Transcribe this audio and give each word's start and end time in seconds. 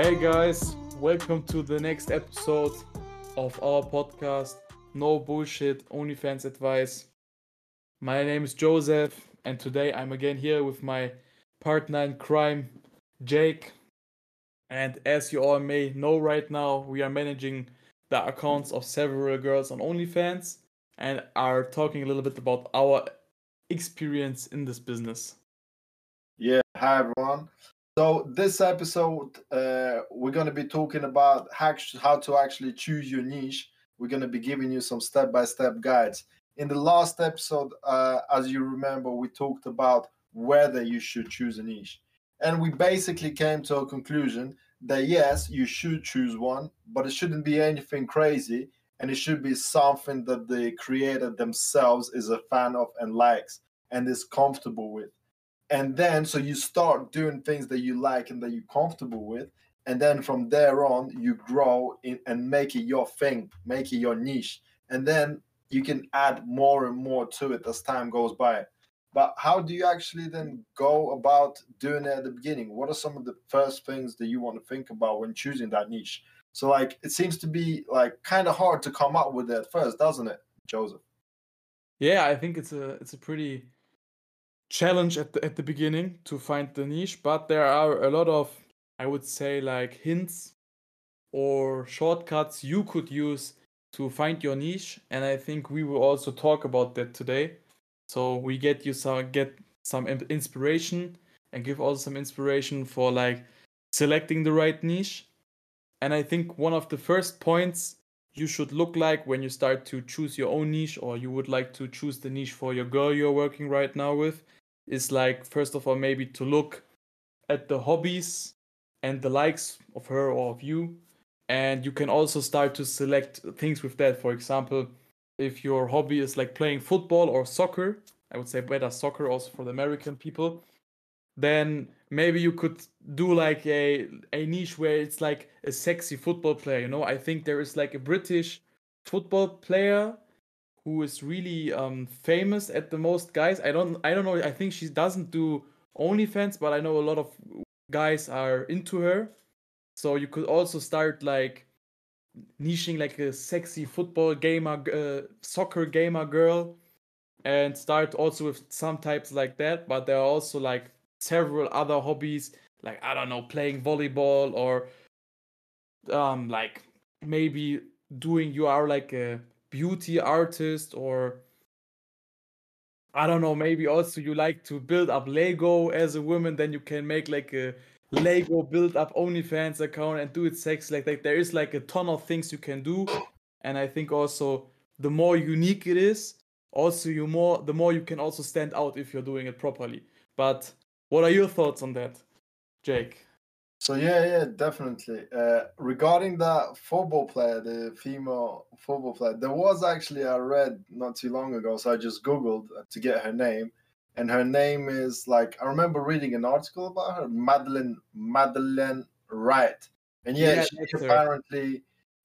Hey 0.00 0.14
guys, 0.14 0.76
welcome 1.00 1.42
to 1.48 1.60
the 1.60 1.80
next 1.80 2.12
episode 2.12 2.70
of 3.36 3.60
our 3.60 3.82
podcast. 3.82 4.54
No 4.94 5.18
bullshit, 5.18 5.88
OnlyFans 5.88 6.44
advice. 6.44 7.06
My 8.00 8.22
name 8.22 8.44
is 8.44 8.54
Joseph, 8.54 9.28
and 9.44 9.58
today 9.58 9.92
I'm 9.92 10.12
again 10.12 10.36
here 10.36 10.62
with 10.62 10.84
my 10.84 11.10
partner 11.60 12.04
in 12.04 12.14
crime, 12.14 12.68
Jake. 13.24 13.72
And 14.70 15.00
as 15.04 15.32
you 15.32 15.42
all 15.42 15.58
may 15.58 15.92
know 15.96 16.18
right 16.18 16.48
now, 16.48 16.84
we 16.86 17.02
are 17.02 17.10
managing 17.10 17.68
the 18.08 18.24
accounts 18.24 18.70
of 18.70 18.84
several 18.84 19.36
girls 19.36 19.72
on 19.72 19.80
OnlyFans 19.80 20.58
and 20.98 21.24
are 21.34 21.64
talking 21.64 22.04
a 22.04 22.06
little 22.06 22.22
bit 22.22 22.38
about 22.38 22.70
our 22.72 23.04
experience 23.68 24.46
in 24.46 24.64
this 24.64 24.78
business. 24.78 25.34
Yeah, 26.38 26.60
hi 26.76 27.00
everyone. 27.00 27.48
So 27.98 28.30
this 28.32 28.60
episode, 28.60 29.38
uh, 29.50 30.02
we're 30.12 30.30
going 30.30 30.46
to 30.46 30.52
be 30.52 30.62
talking 30.62 31.02
about 31.02 31.48
how, 31.52 31.72
to 31.72 32.36
actually 32.36 32.72
choose 32.72 33.10
your 33.10 33.22
niche. 33.22 33.70
We're 33.98 34.06
going 34.06 34.22
to 34.22 34.28
be 34.28 34.38
giving 34.38 34.70
you 34.70 34.80
some 34.80 35.00
step-by-step 35.00 35.80
guides. 35.80 36.22
In 36.58 36.68
the 36.68 36.78
last 36.78 37.18
episode, 37.18 37.72
uh, 37.82 38.20
as 38.32 38.52
you 38.52 38.62
remember, 38.62 39.10
we 39.10 39.26
talked 39.26 39.66
about 39.66 40.06
whether 40.32 40.80
you 40.80 41.00
should 41.00 41.28
choose 41.28 41.58
a 41.58 41.64
niche, 41.64 42.00
and 42.40 42.60
we 42.62 42.70
basically 42.70 43.32
came 43.32 43.62
to 43.62 43.78
a 43.78 43.86
conclusion 43.86 44.54
that 44.82 45.08
yes, 45.08 45.50
you 45.50 45.66
should 45.66 46.04
choose 46.04 46.38
one, 46.38 46.70
but 46.92 47.04
it 47.04 47.12
shouldn't 47.12 47.44
be 47.44 47.60
anything 47.60 48.06
crazy, 48.06 48.68
and 49.00 49.10
it 49.10 49.16
should 49.16 49.42
be 49.42 49.56
something 49.56 50.24
that 50.26 50.46
the 50.46 50.70
creator 50.78 51.30
themselves 51.30 52.10
is 52.10 52.30
a 52.30 52.38
fan 52.48 52.76
of 52.76 52.90
and 53.00 53.16
likes 53.16 53.58
and 53.90 54.06
is 54.06 54.22
comfortable 54.22 54.92
with 54.92 55.10
and 55.70 55.96
then 55.96 56.24
so 56.24 56.38
you 56.38 56.54
start 56.54 57.12
doing 57.12 57.42
things 57.42 57.66
that 57.68 57.80
you 57.80 58.00
like 58.00 58.30
and 58.30 58.42
that 58.42 58.52
you're 58.52 58.62
comfortable 58.72 59.24
with. 59.24 59.48
And 59.86 60.00
then 60.00 60.22
from 60.22 60.48
there 60.48 60.84
on 60.84 61.10
you 61.18 61.34
grow 61.34 61.98
in, 62.02 62.18
and 62.26 62.48
make 62.48 62.74
it 62.76 62.84
your 62.84 63.06
thing 63.06 63.50
make 63.66 63.92
it 63.92 63.98
your 63.98 64.14
niche. 64.14 64.60
And 64.90 65.06
then 65.06 65.40
you 65.70 65.82
can 65.82 66.08
add 66.12 66.46
more 66.46 66.86
and 66.86 66.96
more 66.96 67.26
to 67.26 67.52
it 67.52 67.66
as 67.66 67.82
time 67.82 68.10
goes 68.10 68.34
by. 68.34 68.64
But 69.14 69.34
how 69.36 69.60
do 69.60 69.74
you 69.74 69.86
actually 69.86 70.28
then 70.28 70.64
go 70.76 71.12
about 71.12 71.62
doing 71.78 72.04
it 72.04 72.12
at 72.18 72.24
the 72.24 72.30
beginning? 72.30 72.74
What 72.74 72.90
are 72.90 72.94
some 72.94 73.16
of 73.16 73.24
the 73.24 73.34
first 73.48 73.84
things 73.84 74.16
that 74.16 74.26
you 74.26 74.40
want 74.40 74.56
to 74.58 74.68
think 74.68 74.90
about 74.90 75.20
when 75.20 75.34
choosing 75.34 75.70
that 75.70 75.90
niche? 75.90 76.22
So 76.52 76.68
like 76.68 76.98
it 77.02 77.12
seems 77.12 77.38
to 77.38 77.46
be 77.46 77.84
like 77.88 78.22
kind 78.22 78.48
of 78.48 78.56
hard 78.56 78.82
to 78.82 78.90
come 78.90 79.16
up 79.16 79.32
with 79.32 79.50
it 79.50 79.58
at 79.58 79.70
first 79.70 79.98
doesn't 79.98 80.28
it 80.28 80.40
joseph? 80.66 81.00
Yeah 81.98 82.26
i 82.26 82.34
think 82.34 82.56
it's 82.58 82.72
a 82.72 82.90
it's 83.00 83.12
a 83.12 83.18
pretty 83.18 83.64
challenge 84.68 85.18
at 85.18 85.32
the, 85.32 85.44
at 85.44 85.56
the 85.56 85.62
beginning 85.62 86.18
to 86.24 86.38
find 86.38 86.68
the 86.74 86.86
niche, 86.86 87.22
but 87.22 87.48
there 87.48 87.64
are 87.64 88.02
a 88.02 88.10
lot 88.10 88.28
of, 88.28 88.50
I 88.98 89.06
would 89.06 89.24
say, 89.24 89.60
like 89.60 89.94
hints 89.94 90.52
or 91.32 91.86
shortcuts 91.86 92.64
you 92.64 92.84
could 92.84 93.10
use 93.10 93.54
to 93.92 94.10
find 94.10 94.42
your 94.42 94.56
niche. 94.56 95.00
And 95.10 95.24
I 95.24 95.36
think 95.36 95.70
we 95.70 95.84
will 95.84 96.02
also 96.02 96.30
talk 96.30 96.64
about 96.64 96.94
that 96.96 97.14
today. 97.14 97.56
So 98.08 98.36
we 98.36 98.58
get 98.58 98.86
you 98.86 98.92
some 98.92 99.30
get 99.30 99.58
some 99.84 100.06
inspiration 100.06 101.16
and 101.52 101.64
give 101.64 101.80
also 101.80 102.02
some 102.02 102.16
inspiration 102.16 102.84
for 102.84 103.10
like 103.10 103.44
selecting 103.92 104.42
the 104.42 104.52
right 104.52 104.82
niche. 104.82 105.26
And 106.00 106.14
I 106.14 106.22
think 106.22 106.58
one 106.58 106.72
of 106.72 106.88
the 106.88 106.98
first 106.98 107.40
points 107.40 107.96
you 108.34 108.46
should 108.46 108.72
look 108.72 108.96
like 108.96 109.26
when 109.26 109.42
you 109.42 109.48
start 109.48 109.84
to 109.86 110.00
choose 110.02 110.38
your 110.38 110.50
own 110.50 110.70
niche 110.70 110.98
or 111.02 111.16
you 111.16 111.30
would 111.30 111.48
like 111.48 111.72
to 111.74 111.88
choose 111.88 112.18
the 112.18 112.30
niche 112.30 112.52
for 112.52 112.72
your 112.72 112.84
girl 112.84 113.12
you're 113.12 113.32
working 113.32 113.68
right 113.68 113.96
now 113.96 114.14
with 114.14 114.44
is 114.88 115.12
like 115.12 115.44
first 115.44 115.74
of 115.74 115.86
all 115.86 115.96
maybe 115.96 116.26
to 116.26 116.44
look 116.44 116.82
at 117.48 117.68
the 117.68 117.80
hobbies 117.80 118.54
and 119.02 119.22
the 119.22 119.30
likes 119.30 119.78
of 119.94 120.06
her 120.06 120.30
or 120.30 120.50
of 120.50 120.62
you. 120.62 120.96
And 121.48 121.84
you 121.84 121.92
can 121.92 122.10
also 122.10 122.40
start 122.40 122.74
to 122.74 122.84
select 122.84 123.40
things 123.56 123.82
with 123.82 123.96
that. 123.98 124.20
For 124.20 124.32
example 124.32 124.88
if 125.38 125.64
your 125.64 125.86
hobby 125.86 126.18
is 126.18 126.36
like 126.36 126.54
playing 126.54 126.80
football 126.80 127.28
or 127.28 127.46
soccer 127.46 127.98
i 128.32 128.36
would 128.36 128.48
say 128.48 128.60
better 128.60 128.90
soccer 128.90 129.30
also 129.30 129.50
for 129.50 129.64
the 129.64 129.70
american 129.70 130.16
people 130.16 130.62
then 131.36 131.88
maybe 132.10 132.40
you 132.40 132.52
could 132.52 132.82
do 133.14 133.32
like 133.32 133.64
a 133.66 134.08
a 134.32 134.44
niche 134.46 134.78
where 134.78 134.96
it's 134.96 135.20
like 135.20 135.48
a 135.64 135.72
sexy 135.72 136.16
football 136.16 136.54
player 136.54 136.80
you 136.80 136.88
know? 136.88 137.04
I 137.04 137.16
think 137.16 137.44
there 137.44 137.60
is 137.60 137.76
like 137.76 137.94
a 137.94 137.98
british 137.98 138.60
football 139.06 139.48
player 139.48 140.14
who 140.88 141.02
is 141.02 141.22
really 141.22 141.70
um, 141.70 142.06
famous 142.06 142.70
at 142.70 142.90
the 142.90 142.96
most 142.96 143.34
guys. 143.34 143.60
I 143.60 143.72
don't 143.72 143.98
I 144.04 144.14
don't 144.14 144.24
know. 144.24 144.36
I 144.36 144.50
think 144.50 144.72
she 144.72 144.88
doesn't 144.88 145.30
do 145.30 145.62
OnlyFans, 145.98 146.58
but 146.58 146.72
I 146.72 146.80
know 146.80 146.96
a 146.96 147.04
lot 147.10 147.18
of 147.18 147.36
guys 147.90 148.30
are 148.30 148.62
into 148.62 148.98
her. 149.00 149.30
So 149.96 150.16
you 150.16 150.28
could 150.28 150.46
also 150.46 150.78
start 150.78 151.22
like 151.22 151.66
niching 152.58 152.98
like 152.98 153.18
a 153.18 153.32
sexy 153.32 153.84
football 153.84 154.34
gamer, 154.34 154.82
uh, 154.90 155.26
soccer 155.42 155.84
gamer 155.84 156.24
girl, 156.24 156.76
and 157.44 157.76
start 157.76 158.14
also 158.14 158.46
with 158.46 158.62
some 158.70 158.96
types 158.96 159.30
like 159.30 159.58
that. 159.58 159.88
But 159.88 160.06
there 160.06 160.16
are 160.16 160.30
also 160.36 160.58
like 160.58 160.90
several 161.20 161.68
other 161.70 162.00
hobbies, 162.00 162.56
like 162.82 162.98
I 163.04 163.12
don't 163.12 163.28
know, 163.28 163.42
playing 163.42 163.82
volleyball 163.82 164.54
or 164.54 164.88
um 166.10 166.48
like 166.48 166.82
maybe 167.20 167.80
doing 168.18 168.54
you 168.54 168.66
are 168.66 168.88
like 168.88 169.12
a 169.12 169.38
beauty 169.70 170.20
artist 170.20 170.94
or 170.94 171.40
I 173.14 173.26
don't 173.26 173.40
know, 173.40 173.54
maybe 173.54 173.86
also 173.86 174.20
you 174.20 174.34
like 174.34 174.62
to 174.64 174.78
build 174.78 175.10
up 175.10 175.26
Lego 175.26 175.88
as 175.88 176.14
a 176.14 176.22
woman, 176.22 176.56
then 176.56 176.72
you 176.72 176.80
can 176.80 177.06
make 177.06 177.28
like 177.28 177.52
a 177.52 177.74
Lego 178.12 178.62
build 178.62 178.96
up 178.96 179.14
OnlyFans 179.14 179.80
account 179.80 180.20
and 180.20 180.32
do 180.32 180.44
it 180.44 180.56
sex 180.56 180.90
like 180.90 181.06
like 181.06 181.22
there 181.22 181.36
is 181.36 181.52
like 181.52 181.74
a 181.74 181.80
ton 181.80 182.08
of 182.08 182.24
things 182.24 182.52
you 182.52 182.58
can 182.58 182.82
do. 182.82 183.06
And 183.62 183.76
I 183.76 183.86
think 183.86 184.12
also 184.12 184.68
the 184.98 185.10
more 185.10 185.36
unique 185.36 185.86
it 185.86 185.96
is, 185.96 186.34
also 186.72 187.08
you 187.08 187.26
more 187.26 187.62
the 187.62 187.74
more 187.74 187.92
you 187.92 188.02
can 188.02 188.20
also 188.20 188.42
stand 188.42 188.74
out 188.74 188.98
if 188.98 189.12
you're 189.12 189.22
doing 189.22 189.46
it 189.46 189.58
properly. 189.58 190.02
But 190.36 190.72
what 191.08 191.24
are 191.24 191.30
your 191.30 191.48
thoughts 191.48 191.82
on 191.82 191.92
that, 191.94 192.18
Jake? 192.82 193.27
So 193.78 193.94
yeah, 193.94 194.26
yeah, 194.26 194.44
definitely. 194.56 195.24
Uh, 195.34 195.60
regarding 195.78 196.36
that 196.38 196.76
football 196.76 197.26
player, 197.26 197.60
the 197.60 197.94
female 197.96 198.66
football 198.76 199.14
player, 199.14 199.34
there 199.34 199.52
was 199.52 199.84
actually 199.84 200.24
I 200.24 200.36
read 200.36 200.84
not 200.90 201.14
too 201.14 201.30
long 201.30 201.54
ago, 201.54 201.76
so 201.76 201.92
I 201.92 201.96
just 201.96 202.24
googled 202.24 202.66
to 202.90 203.00
get 203.00 203.24
her 203.24 203.32
name, 203.32 203.70
and 204.16 204.28
her 204.30 204.44
name 204.44 204.88
is 204.88 205.28
like 205.28 205.56
I 205.62 205.66
remember 205.66 206.02
reading 206.02 206.34
an 206.34 206.44
article 206.44 206.88
about 206.88 207.16
her, 207.16 207.28
Madelene 207.28 207.94
Madelene 208.16 209.04
Wright, 209.30 209.88
and 210.26 210.36
yeah, 210.36 210.54
yeah 210.54 210.64
she 210.64 210.96
apparently 210.96 211.82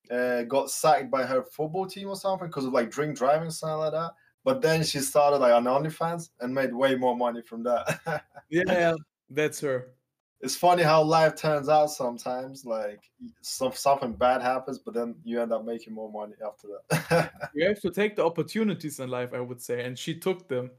uh, 0.09 0.41
got 0.43 0.71
sacked 0.71 1.11
by 1.11 1.23
her 1.23 1.43
football 1.43 1.85
team 1.85 2.09
or 2.09 2.15
something 2.15 2.47
because 2.47 2.65
of 2.65 2.73
like 2.73 2.89
drink 2.89 3.15
driving 3.15 3.51
something 3.51 3.77
like 3.77 3.91
that. 3.91 4.11
But 4.43 4.61
then 4.61 4.83
she 4.83 4.99
started 4.99 5.37
like 5.37 5.53
on 5.53 5.65
OnlyFans 5.65 6.31
and 6.41 6.53
made 6.53 6.73
way 6.73 6.95
more 6.95 7.15
money 7.15 7.43
from 7.43 7.63
that. 7.63 8.23
yeah, 8.49 8.95
that's 9.29 9.61
her 9.61 9.93
it's 10.43 10.57
funny 10.57 10.83
how 10.83 11.01
life 11.01 11.35
turns 11.35 11.69
out 11.69 11.89
sometimes. 11.89 12.65
Like 12.65 13.09
some 13.41 13.71
something 13.71 14.13
bad 14.13 14.41
happens, 14.41 14.77
but 14.77 14.93
then 14.93 15.15
you 15.23 15.41
end 15.41 15.53
up 15.53 15.63
making 15.63 15.93
more 15.93 16.11
money 16.11 16.33
after 16.45 16.67
that. 16.89 17.31
you 17.55 17.65
have 17.65 17.79
to 17.79 17.89
take 17.89 18.17
the 18.17 18.25
opportunities 18.25 18.99
in 18.99 19.09
life, 19.09 19.29
I 19.33 19.39
would 19.39 19.61
say, 19.61 19.85
and 19.85 19.97
she 19.97 20.13
took 20.13 20.49
them. 20.49 20.69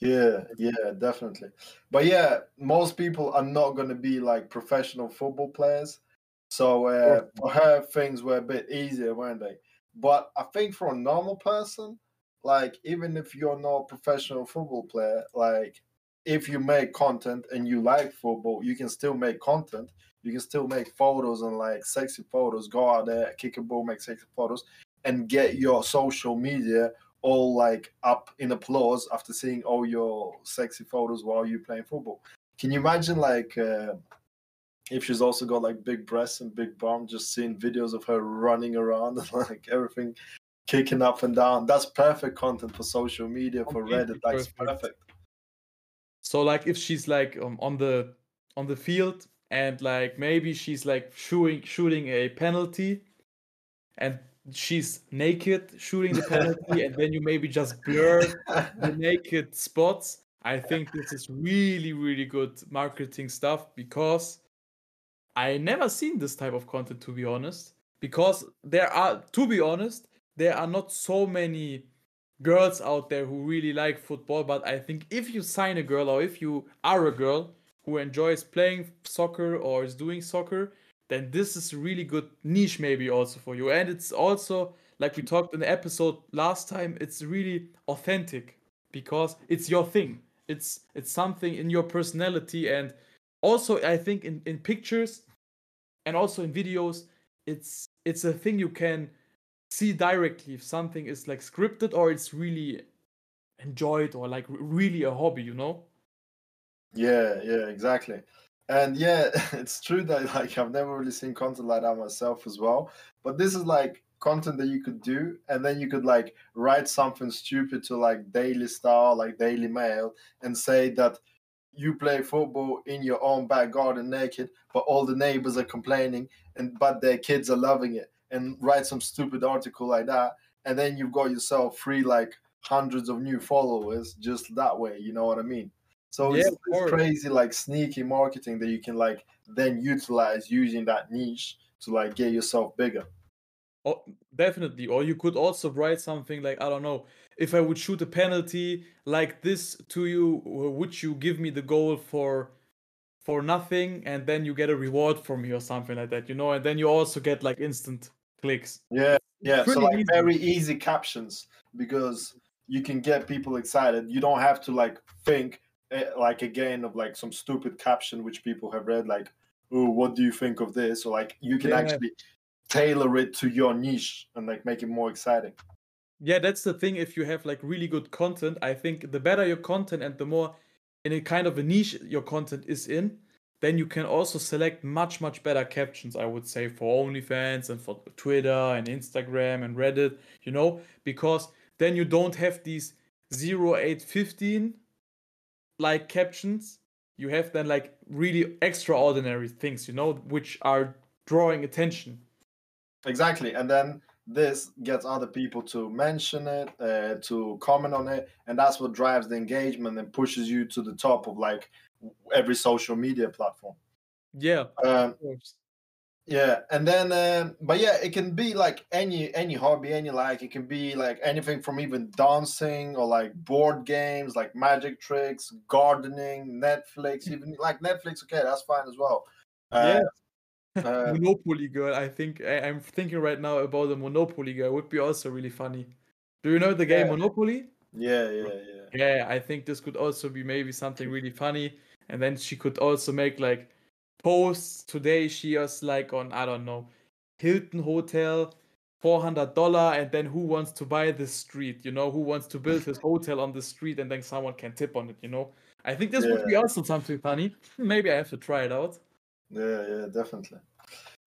Yeah, 0.00 0.44
yeah, 0.56 0.92
definitely. 0.98 1.48
But 1.90 2.06
yeah, 2.06 2.38
most 2.58 2.96
people 2.96 3.30
are 3.32 3.42
not 3.42 3.72
going 3.72 3.88
to 3.90 3.94
be 3.94 4.20
like 4.20 4.48
professional 4.48 5.10
football 5.10 5.50
players. 5.50 6.00
So 6.48 6.86
uh, 6.86 7.26
for 7.36 7.50
her, 7.50 7.82
things 7.82 8.22
were 8.22 8.38
a 8.38 8.42
bit 8.42 8.70
easier, 8.70 9.14
weren't 9.14 9.40
they? 9.40 9.56
But 9.96 10.30
I 10.36 10.44
think 10.44 10.74
for 10.74 10.94
a 10.94 10.96
normal 10.96 11.36
person, 11.36 11.98
like 12.42 12.78
even 12.84 13.18
if 13.18 13.34
you're 13.34 13.60
not 13.60 13.80
a 13.80 13.84
professional 13.84 14.46
football 14.46 14.84
player, 14.84 15.24
like 15.34 15.82
if 16.28 16.46
you 16.46 16.60
make 16.60 16.92
content 16.92 17.46
and 17.52 17.66
you 17.66 17.80
like 17.80 18.12
football, 18.12 18.60
you 18.62 18.76
can 18.76 18.90
still 18.90 19.14
make 19.14 19.40
content. 19.40 19.90
You 20.22 20.30
can 20.30 20.40
still 20.40 20.68
make 20.68 20.94
photos 20.94 21.40
and 21.40 21.56
like 21.56 21.86
sexy 21.86 22.22
photos. 22.30 22.68
Go 22.68 22.90
out 22.90 23.06
there, 23.06 23.32
kick 23.38 23.56
a 23.56 23.62
ball, 23.62 23.82
make 23.82 24.02
sexy 24.02 24.26
photos, 24.36 24.64
and 25.06 25.26
get 25.26 25.54
your 25.54 25.82
social 25.82 26.36
media 26.36 26.90
all 27.22 27.56
like 27.56 27.94
up 28.02 28.28
in 28.40 28.52
applause 28.52 29.08
after 29.10 29.32
seeing 29.32 29.62
all 29.62 29.86
your 29.86 30.36
sexy 30.42 30.84
photos 30.84 31.24
while 31.24 31.46
you're 31.46 31.60
playing 31.60 31.84
football. 31.84 32.20
Can 32.58 32.72
you 32.72 32.78
imagine 32.78 33.16
like 33.16 33.56
uh, 33.56 33.94
if 34.90 35.04
she's 35.04 35.22
also 35.22 35.46
got 35.46 35.62
like 35.62 35.82
big 35.82 36.06
breasts 36.06 36.42
and 36.42 36.54
big 36.54 36.76
bum, 36.76 37.06
just 37.06 37.32
seeing 37.32 37.56
videos 37.56 37.94
of 37.94 38.04
her 38.04 38.20
running 38.20 38.76
around 38.76 39.16
and 39.16 39.32
like 39.48 39.66
everything 39.72 40.14
kicking 40.66 41.00
up 41.00 41.22
and 41.22 41.34
down? 41.34 41.64
That's 41.64 41.86
perfect 41.86 42.36
content 42.36 42.76
for 42.76 42.82
social 42.82 43.28
media 43.28 43.64
for 43.64 43.82
Reddit. 43.82 44.20
That's 44.22 44.48
perfect. 44.48 45.07
So 46.28 46.42
like 46.42 46.66
if 46.66 46.76
she's 46.76 47.08
like 47.08 47.38
um, 47.42 47.56
on 47.60 47.78
the 47.78 48.12
on 48.54 48.66
the 48.66 48.76
field 48.76 49.26
and 49.50 49.80
like 49.80 50.18
maybe 50.18 50.52
she's 50.52 50.84
like 50.84 51.10
shooting 51.16 51.62
shooting 51.62 52.08
a 52.08 52.28
penalty 52.28 53.00
and 53.96 54.18
she's 54.52 55.00
naked 55.10 55.72
shooting 55.78 56.12
the 56.12 56.22
penalty 56.22 56.84
and 56.84 56.94
then 56.94 57.14
you 57.14 57.22
maybe 57.22 57.48
just 57.48 57.82
blur 57.82 58.20
the 58.82 58.94
naked 58.98 59.54
spots 59.54 60.18
i 60.42 60.58
think 60.58 60.92
this 60.92 61.12
is 61.12 61.30
really 61.30 61.94
really 61.94 62.26
good 62.26 62.60
marketing 62.70 63.28
stuff 63.28 63.74
because 63.74 64.40
I 65.38 65.56
never 65.56 65.88
seen 65.88 66.18
this 66.18 66.34
type 66.34 66.52
of 66.52 66.66
content 66.66 67.00
to 67.02 67.12
be 67.12 67.24
honest, 67.24 67.74
because 68.00 68.44
there 68.64 68.92
are, 68.92 69.22
to 69.30 69.46
be 69.46 69.60
honest, 69.60 70.08
there 70.36 70.56
are 70.56 70.66
not 70.66 70.90
so 70.90 71.28
many 71.28 71.84
girls 72.42 72.80
out 72.80 73.08
there 73.08 73.26
who 73.26 73.42
really 73.42 73.72
like 73.72 73.98
football. 73.98 74.44
But 74.44 74.66
I 74.66 74.78
think 74.78 75.06
if 75.10 75.32
you 75.34 75.42
sign 75.42 75.78
a 75.78 75.82
girl 75.82 76.08
or 76.08 76.22
if 76.22 76.40
you 76.40 76.66
are 76.84 77.06
a 77.06 77.12
girl 77.12 77.54
who 77.84 77.98
enjoys 77.98 78.44
playing 78.44 78.90
soccer 79.04 79.56
or 79.56 79.84
is 79.84 79.94
doing 79.94 80.20
soccer, 80.20 80.72
then 81.08 81.30
this 81.30 81.56
is 81.56 81.72
a 81.72 81.76
really 81.76 82.04
good 82.04 82.28
niche 82.44 82.78
maybe 82.78 83.10
also 83.10 83.40
for 83.40 83.54
you. 83.54 83.70
And 83.70 83.88
it's 83.88 84.12
also 84.12 84.74
like 84.98 85.16
we 85.16 85.22
talked 85.22 85.54
in 85.54 85.60
the 85.60 85.68
episode 85.68 86.18
last 86.32 86.68
time, 86.68 86.98
it's 87.00 87.22
really 87.22 87.68
authentic 87.88 88.58
because 88.92 89.36
it's 89.48 89.70
your 89.70 89.84
thing. 89.84 90.20
It's 90.48 90.80
it's 90.94 91.12
something 91.12 91.54
in 91.54 91.70
your 91.70 91.82
personality 91.82 92.68
and 92.68 92.94
also 93.42 93.80
I 93.82 93.96
think 93.96 94.24
in, 94.24 94.42
in 94.46 94.58
pictures 94.58 95.22
and 96.06 96.16
also 96.16 96.42
in 96.42 96.52
videos, 96.52 97.04
it's 97.46 97.88
it's 98.04 98.24
a 98.24 98.32
thing 98.32 98.58
you 98.58 98.68
can 98.68 99.10
see 99.70 99.92
directly 99.92 100.54
if 100.54 100.62
something 100.62 101.06
is 101.06 101.28
like 101.28 101.40
scripted 101.40 101.94
or 101.94 102.10
it's 102.10 102.32
really 102.34 102.82
enjoyed 103.60 104.14
or 104.14 104.28
like 104.28 104.46
really 104.48 105.04
a 105.04 105.12
hobby, 105.12 105.42
you 105.42 105.54
know? 105.54 105.86
Yeah, 106.94 107.40
yeah, 107.42 107.66
exactly. 107.68 108.22
And 108.68 108.96
yeah, 108.96 109.30
it's 109.52 109.80
true 109.80 110.02
that 110.04 110.34
like 110.34 110.56
I've 110.58 110.70
never 110.70 110.98
really 110.98 111.10
seen 111.10 111.34
content 111.34 111.68
like 111.68 111.82
that 111.82 111.96
myself 111.96 112.46
as 112.46 112.58
well. 112.58 112.90
But 113.22 113.38
this 113.38 113.54
is 113.54 113.64
like 113.64 114.04
content 114.20 114.58
that 114.58 114.66
you 114.66 114.82
could 114.82 115.00
do 115.00 115.38
and 115.48 115.64
then 115.64 115.78
you 115.80 115.88
could 115.88 116.04
like 116.04 116.34
write 116.54 116.88
something 116.88 117.30
stupid 117.30 117.84
to 117.84 117.96
like 117.96 118.32
daily 118.32 118.66
star 118.66 119.14
like 119.14 119.38
daily 119.38 119.68
mail 119.68 120.12
and 120.42 120.58
say 120.58 120.90
that 120.90 121.16
you 121.72 121.94
play 121.94 122.20
football 122.20 122.82
in 122.86 123.00
your 123.04 123.22
own 123.22 123.46
back 123.46 123.70
garden 123.70 124.10
naked 124.10 124.50
but 124.74 124.80
all 124.88 125.06
the 125.06 125.14
neighbors 125.14 125.56
are 125.56 125.62
complaining 125.62 126.28
and 126.56 126.76
but 126.80 127.00
their 127.00 127.16
kids 127.16 127.48
are 127.48 127.56
loving 127.56 127.94
it 127.94 128.12
and 128.30 128.56
write 128.60 128.86
some 128.86 129.00
stupid 129.00 129.44
article 129.44 129.86
like 129.86 130.06
that 130.06 130.32
and 130.64 130.78
then 130.78 130.96
you've 130.96 131.12
got 131.12 131.30
yourself 131.30 131.78
free 131.78 132.02
like 132.02 132.34
hundreds 132.60 133.08
of 133.08 133.20
new 133.20 133.40
followers 133.40 134.14
just 134.14 134.54
that 134.54 134.76
way 134.76 134.98
you 134.98 135.12
know 135.12 135.24
what 135.24 135.38
i 135.38 135.42
mean 135.42 135.70
so 136.10 136.34
yeah, 136.34 136.40
it's, 136.40 136.56
it's 136.66 136.90
crazy 136.90 137.28
like 137.28 137.52
sneaky 137.52 138.02
marketing 138.02 138.58
that 138.58 138.68
you 138.68 138.80
can 138.80 138.96
like 138.96 139.24
then 139.46 139.80
utilize 139.80 140.50
using 140.50 140.84
that 140.84 141.10
niche 141.10 141.58
to 141.80 141.92
like 141.92 142.14
get 142.14 142.32
yourself 142.32 142.76
bigger 142.76 143.04
Oh, 143.84 144.04
definitely. 144.34 144.86
Or 144.86 145.02
you 145.02 145.14
could 145.14 145.36
also 145.36 145.70
write 145.70 146.00
something 146.00 146.42
like, 146.42 146.60
I 146.60 146.68
don't 146.68 146.82
know, 146.82 147.06
if 147.38 147.54
I 147.54 147.60
would 147.60 147.78
shoot 147.78 148.02
a 148.02 148.06
penalty 148.06 148.84
like 149.06 149.40
this 149.40 149.76
to 149.88 150.06
you, 150.06 150.42
would 150.44 151.02
you 151.02 151.14
give 151.14 151.38
me 151.40 151.50
the 151.50 151.62
goal 151.62 151.96
for 151.96 152.50
for 153.20 153.42
nothing 153.42 154.02
and 154.06 154.26
then 154.26 154.44
you 154.44 154.54
get 154.54 154.70
a 154.70 154.76
reward 154.76 155.24
from 155.24 155.42
me 155.42 155.52
or 155.52 155.60
something 155.60 155.96
like 155.96 156.10
that, 156.10 156.28
you 156.28 156.34
know? 156.34 156.52
And 156.52 156.64
then 156.64 156.78
you 156.78 156.88
also 156.88 157.20
get 157.20 157.42
like 157.42 157.60
instant 157.60 158.10
clicks. 158.42 158.80
Yeah, 158.90 159.18
yeah. 159.40 159.64
so 159.64 159.80
like 159.80 159.96
easy. 159.96 160.04
very 160.12 160.36
easy 160.36 160.74
captions 160.74 161.48
because 161.76 162.34
you 162.66 162.82
can 162.82 163.00
get 163.00 163.26
people 163.26 163.56
excited. 163.56 164.06
You 164.08 164.20
don't 164.20 164.40
have 164.40 164.60
to 164.62 164.72
like 164.72 164.98
think 165.24 165.60
eh, 165.90 166.04
like 166.18 166.42
again 166.42 166.84
of 166.84 166.96
like 166.96 167.16
some 167.16 167.32
stupid 167.32 167.78
caption 167.78 168.24
which 168.24 168.44
people 168.44 168.70
have 168.70 168.86
read 168.86 169.06
like 169.06 169.32
oh 169.72 169.90
what 169.90 170.14
do 170.14 170.22
you 170.22 170.32
think 170.32 170.60
of 170.60 170.74
this 170.74 171.04
or 171.04 171.12
like 171.12 171.36
you 171.40 171.58
can 171.58 171.70
yeah. 171.70 171.78
actually 171.78 172.10
tailor 172.68 173.16
it 173.16 173.34
to 173.34 173.48
your 173.48 173.74
niche 173.74 174.28
and 174.36 174.46
like 174.46 174.64
make 174.64 174.82
it 174.82 174.88
more 174.88 175.10
exciting. 175.10 175.52
Yeah, 176.20 176.38
that's 176.38 176.64
the 176.64 176.74
thing. 176.74 176.96
If 176.96 177.16
you 177.16 177.24
have 177.24 177.46
like 177.46 177.60
really 177.62 177.86
good 177.86 178.10
content, 178.10 178.58
I 178.60 178.74
think 178.74 179.12
the 179.12 179.20
better 179.20 179.46
your 179.46 179.56
content 179.56 180.02
and 180.02 180.18
the 180.18 180.26
more 180.26 180.56
in 181.04 181.12
a 181.12 181.20
kind 181.20 181.46
of 181.46 181.58
a 181.58 181.62
niche 181.62 181.98
your 182.02 182.22
content 182.22 182.64
is 182.66 182.88
in, 182.88 183.18
then 183.60 183.76
you 183.78 183.86
can 183.86 184.06
also 184.06 184.38
select 184.38 184.84
much 184.84 185.20
much 185.20 185.42
better 185.42 185.64
captions. 185.64 186.16
I 186.16 186.24
would 186.24 186.46
say 186.46 186.68
for 186.68 187.06
OnlyFans 187.06 187.70
and 187.70 187.80
for 187.80 188.00
Twitter 188.16 188.50
and 188.50 188.86
Instagram 188.86 189.64
and 189.64 189.76
Reddit. 189.76 190.16
You 190.42 190.52
know, 190.52 190.80
because 191.04 191.48
then 191.78 191.96
you 191.96 192.04
don't 192.04 192.34
have 192.34 192.62
these 192.62 192.94
0815 193.32 194.74
like 195.78 196.08
captions. 196.08 196.78
You 197.16 197.28
have 197.30 197.52
then 197.52 197.66
like 197.66 197.96
really 198.08 198.56
extraordinary 198.62 199.48
things, 199.48 199.88
you 199.88 199.94
know, 199.94 200.14
which 200.28 200.58
are 200.62 200.94
drawing 201.26 201.64
attention 201.64 202.20
Exactly. 203.06 203.54
And 203.54 203.68
then 203.68 204.02
this 204.26 204.70
gets 204.82 205.04
other 205.06 205.26
people 205.26 205.62
to 205.62 205.88
mention 205.88 206.46
it, 206.46 206.68
uh, 206.80 207.14
to 207.22 207.58
comment 207.60 207.94
on 207.94 208.08
it, 208.08 208.28
and 208.46 208.58
that's 208.58 208.80
what 208.80 208.92
drives 208.92 209.28
the 209.28 209.36
engagement 209.36 209.98
and 209.98 210.12
pushes 210.12 210.50
you 210.50 210.64
to 210.66 210.82
the 210.82 210.94
top 210.94 211.26
of 211.26 211.38
like 211.38 211.70
every 212.34 212.54
social 212.54 212.96
media 212.96 213.28
platform. 213.28 213.74
Yeah. 214.34 214.64
Um, 214.84 215.14
yeah, 216.26 216.60
and 216.70 216.86
then, 216.86 217.10
um, 217.12 217.56
but 217.62 217.80
yeah, 217.80 217.96
it 218.02 218.12
can 218.12 218.32
be 218.32 218.52
like 218.52 218.84
any 218.92 219.34
any 219.34 219.54
hobby, 219.54 219.94
any 219.94 220.10
like 220.10 220.42
it 220.42 220.50
can 220.50 220.66
be 220.66 220.94
like 220.94 221.18
anything 221.22 221.62
from 221.62 221.80
even 221.80 222.10
dancing 222.16 222.96
or 222.96 223.06
like 223.06 223.32
board 223.32 223.86
games, 223.86 224.36
like 224.36 224.54
magic 224.54 225.00
tricks, 225.00 225.54
gardening, 225.68 226.60
Netflix, 226.62 227.28
even 227.28 227.56
like 227.58 227.80
Netflix. 227.80 228.22
Okay, 228.22 228.42
that's 228.44 228.62
fine 228.62 228.86
as 228.86 228.96
well. 228.98 229.24
Uh, 229.72 230.00
yeah 230.00 230.00
uh, 230.84 231.12
Monopoly 231.12 231.68
girl. 231.68 231.94
I 231.94 232.08
think 232.08 232.40
I, 232.40 232.68
am 232.68 232.80
thinking 232.80 233.18
right 233.18 233.40
now 233.40 233.58
about 233.58 233.88
the 233.88 233.96
Monopoly 233.96 234.52
girl. 234.54 234.72
Would 234.72 234.88
be 234.88 234.98
also 234.98 235.30
really 235.30 235.50
funny. 235.50 235.86
Do 236.42 236.50
you 236.50 236.58
know 236.58 236.74
the 236.74 236.86
game 236.86 237.06
yeah. 237.06 237.12
Monopoly? 237.12 237.66
Yeah, 237.96 238.30
yeah, 238.30 238.44
yeah. 238.44 238.82
Yeah, 238.94 239.26
I 239.28 239.38
think 239.38 239.66
this 239.66 239.80
could 239.80 239.96
also 239.96 240.28
be 240.28 240.42
maybe 240.42 240.72
something 240.72 241.10
really 241.10 241.30
funny. 241.30 241.78
And 242.08 242.22
then 242.22 242.36
she 242.36 242.56
could 242.56 242.78
also 242.78 243.12
make 243.12 243.38
like 243.38 243.70
posts. 244.22 244.82
Today 244.84 245.28
she 245.28 245.54
is 245.54 245.82
like 245.82 246.12
on 246.12 246.32
I 246.32 246.46
don't 246.46 246.64
know 246.64 246.88
Hilton 247.38 247.82
Hotel, 247.82 248.54
four 249.00 249.20
hundred 249.20 249.54
dollar, 249.54 249.94
and 249.94 250.10
then 250.10 250.26
who 250.26 250.40
wants 250.40 250.72
to 250.72 250.84
buy 250.84 251.10
this 251.12 251.32
street? 251.32 251.84
You 251.84 251.92
know, 251.92 252.10
who 252.10 252.20
wants 252.20 252.46
to 252.48 252.58
build 252.58 252.82
his 252.82 252.98
hotel 252.98 253.40
on 253.40 253.52
the 253.52 253.62
street, 253.62 253.98
and 253.98 254.10
then 254.10 254.22
someone 254.22 254.54
can 254.54 254.72
tip 254.72 254.96
on 254.96 255.10
it. 255.10 255.16
You 255.22 255.28
know, 255.28 255.52
I 255.84 255.94
think 255.94 256.10
this 256.10 256.24
yeah. 256.24 256.32
would 256.32 256.46
be 256.46 256.56
also 256.56 256.82
something 256.82 257.18
funny. 257.18 257.54
Maybe 257.78 258.10
I 258.10 258.16
have 258.16 258.30
to 258.30 258.36
try 258.36 258.62
it 258.62 258.72
out. 258.72 258.98
Yeah, 259.50 259.86
yeah, 259.88 260.06
definitely. 260.12 260.58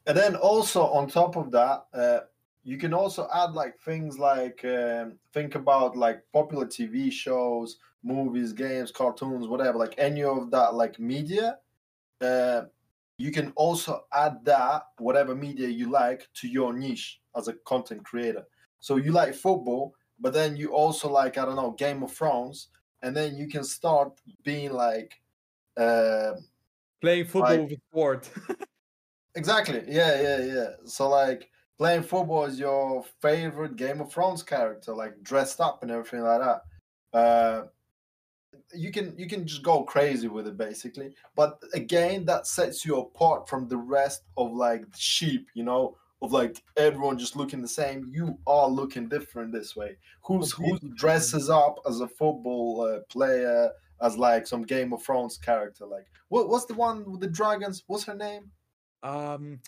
And 0.06 0.16
then 0.16 0.34
also 0.34 0.82
on 0.82 1.08
top 1.08 1.36
of 1.36 1.50
that, 1.52 1.86
uh, 1.94 2.20
you 2.64 2.76
can 2.76 2.92
also 2.92 3.28
add 3.32 3.52
like 3.52 3.78
things 3.78 4.18
like 4.18 4.64
um, 4.64 5.18
think 5.32 5.54
about 5.54 5.96
like 5.96 6.22
popular 6.32 6.66
TV 6.66 7.12
shows, 7.12 7.78
movies, 8.02 8.52
games, 8.52 8.90
cartoons, 8.90 9.46
whatever, 9.48 9.78
like 9.78 9.94
any 9.98 10.22
of 10.22 10.50
that 10.50 10.74
like 10.74 10.98
media. 10.98 11.58
Uh, 12.20 12.62
you 13.18 13.30
can 13.30 13.52
also 13.56 14.04
add 14.12 14.44
that 14.44 14.82
whatever 14.98 15.34
media 15.34 15.68
you 15.68 15.90
like 15.90 16.26
to 16.34 16.48
your 16.48 16.72
niche 16.72 17.20
as 17.36 17.48
a 17.48 17.54
content 17.66 18.04
creator. 18.04 18.44
So 18.80 18.96
you 18.96 19.12
like 19.12 19.34
football, 19.34 19.94
but 20.18 20.32
then 20.32 20.56
you 20.56 20.72
also 20.72 21.10
like 21.10 21.36
I 21.36 21.44
don't 21.44 21.56
know 21.56 21.72
Game 21.72 22.02
of 22.02 22.12
Thrones, 22.12 22.68
and 23.02 23.14
then 23.14 23.36
you 23.36 23.48
can 23.48 23.64
start 23.64 24.18
being 24.42 24.72
like 24.72 25.20
uh, 25.76 26.32
playing 27.00 27.26
football 27.26 27.58
like, 27.58 27.70
with 27.70 27.80
sport. 27.90 28.30
exactly. 29.34 29.82
Yeah, 29.86 30.20
yeah, 30.20 30.44
yeah. 30.44 30.68
So 30.86 31.08
like 31.08 31.50
playing 31.78 32.02
football 32.02 32.44
is 32.44 32.58
your 32.58 33.04
favorite 33.20 33.76
Game 33.76 34.00
of 34.00 34.12
Thrones 34.12 34.42
character, 34.42 34.94
like 34.94 35.22
dressed 35.22 35.60
up 35.60 35.82
and 35.82 35.90
everything 35.90 36.22
like 36.22 36.40
that. 36.40 37.18
Uh, 37.18 37.64
you 38.74 38.90
can 38.90 39.14
you 39.18 39.26
can 39.26 39.46
just 39.46 39.62
go 39.62 39.82
crazy 39.82 40.28
with 40.28 40.46
it 40.46 40.56
basically. 40.56 41.14
But 41.34 41.62
again, 41.74 42.24
that 42.26 42.46
sets 42.46 42.84
you 42.84 42.98
apart 42.98 43.48
from 43.48 43.68
the 43.68 43.76
rest 43.76 44.22
of 44.36 44.52
like 44.52 44.84
sheep, 44.96 45.48
you 45.54 45.64
know, 45.64 45.96
of 46.22 46.32
like 46.32 46.62
everyone 46.76 47.18
just 47.18 47.36
looking 47.36 47.62
the 47.62 47.68
same. 47.68 48.10
You 48.12 48.38
are 48.46 48.68
looking 48.68 49.08
different 49.08 49.52
this 49.52 49.76
way. 49.76 49.96
Who's 50.22 50.52
who 50.52 50.78
dresses 50.94 51.50
up 51.50 51.78
as 51.88 52.00
a 52.00 52.08
football 52.08 52.82
uh, 52.82 53.00
player? 53.08 53.70
as 54.02 54.16
like 54.16 54.46
some 54.46 54.62
Game 54.62 54.92
of 54.92 55.02
Thrones 55.02 55.36
character. 55.36 55.86
Like 55.86 56.06
what, 56.28 56.48
what's 56.48 56.64
the 56.66 56.74
one 56.74 57.10
with 57.10 57.20
the 57.20 57.26
dragons? 57.26 57.84
What's 57.86 58.04
her 58.04 58.14
name? 58.14 58.50
Um, 59.02 59.60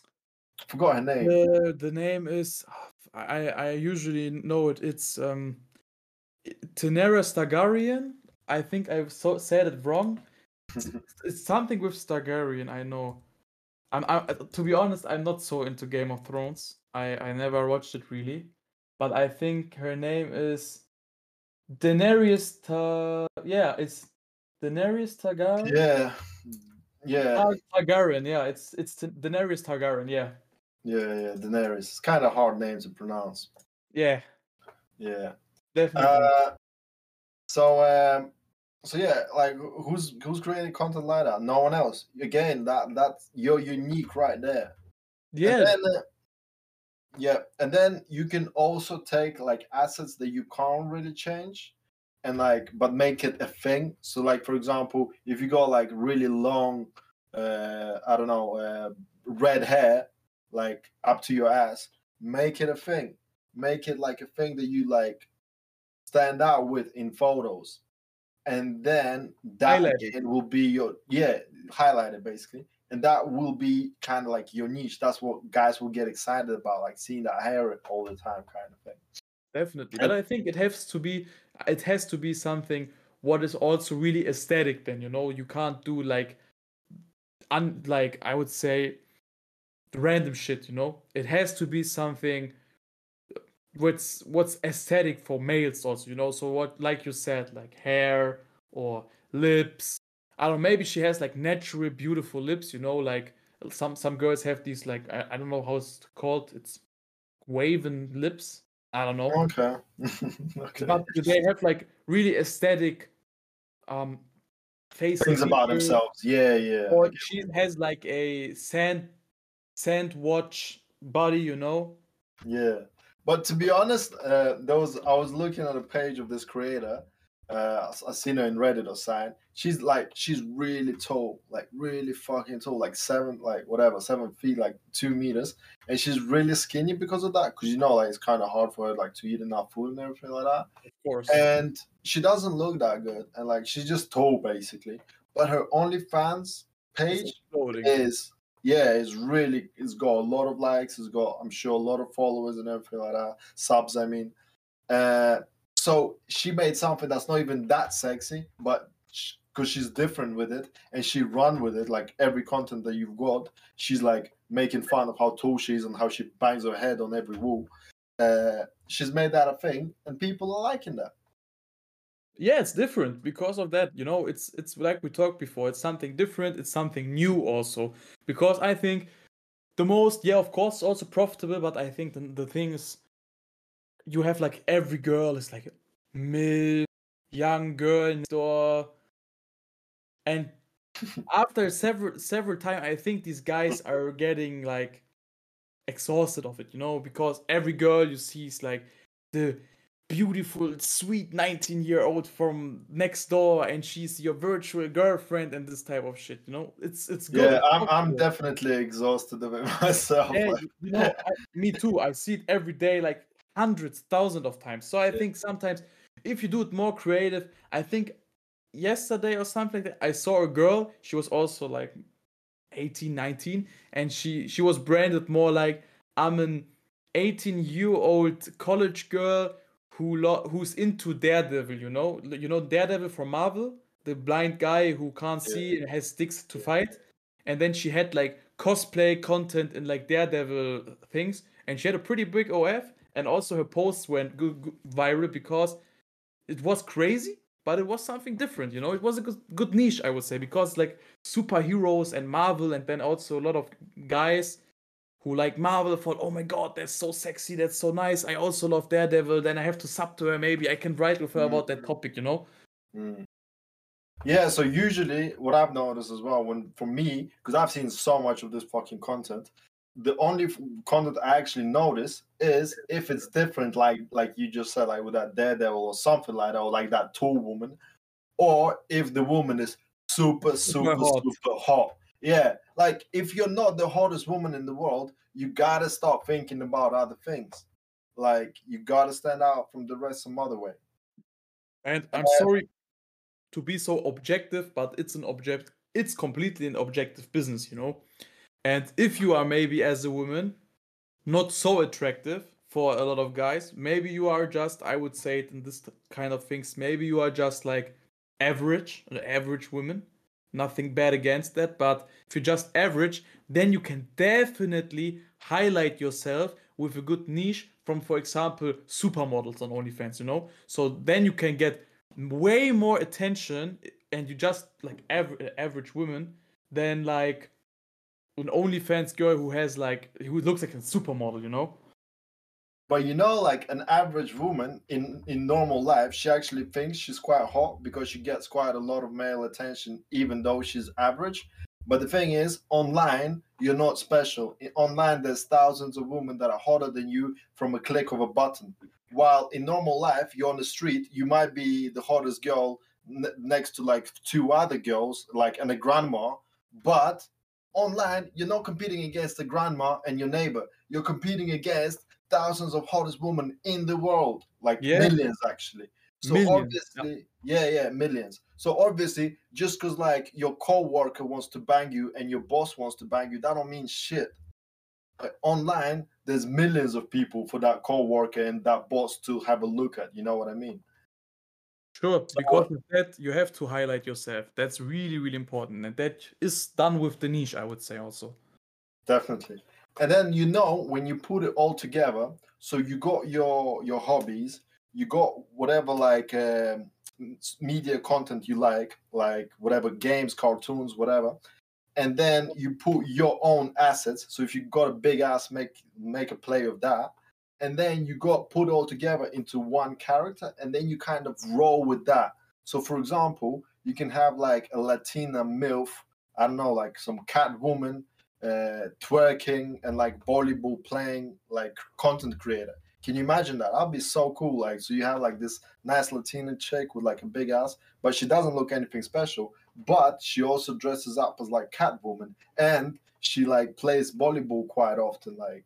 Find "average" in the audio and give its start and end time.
308.41-309.05, 309.19-309.73, 312.77-313.25, 325.59-325.95, 333.89-334.35, 340.99-341.49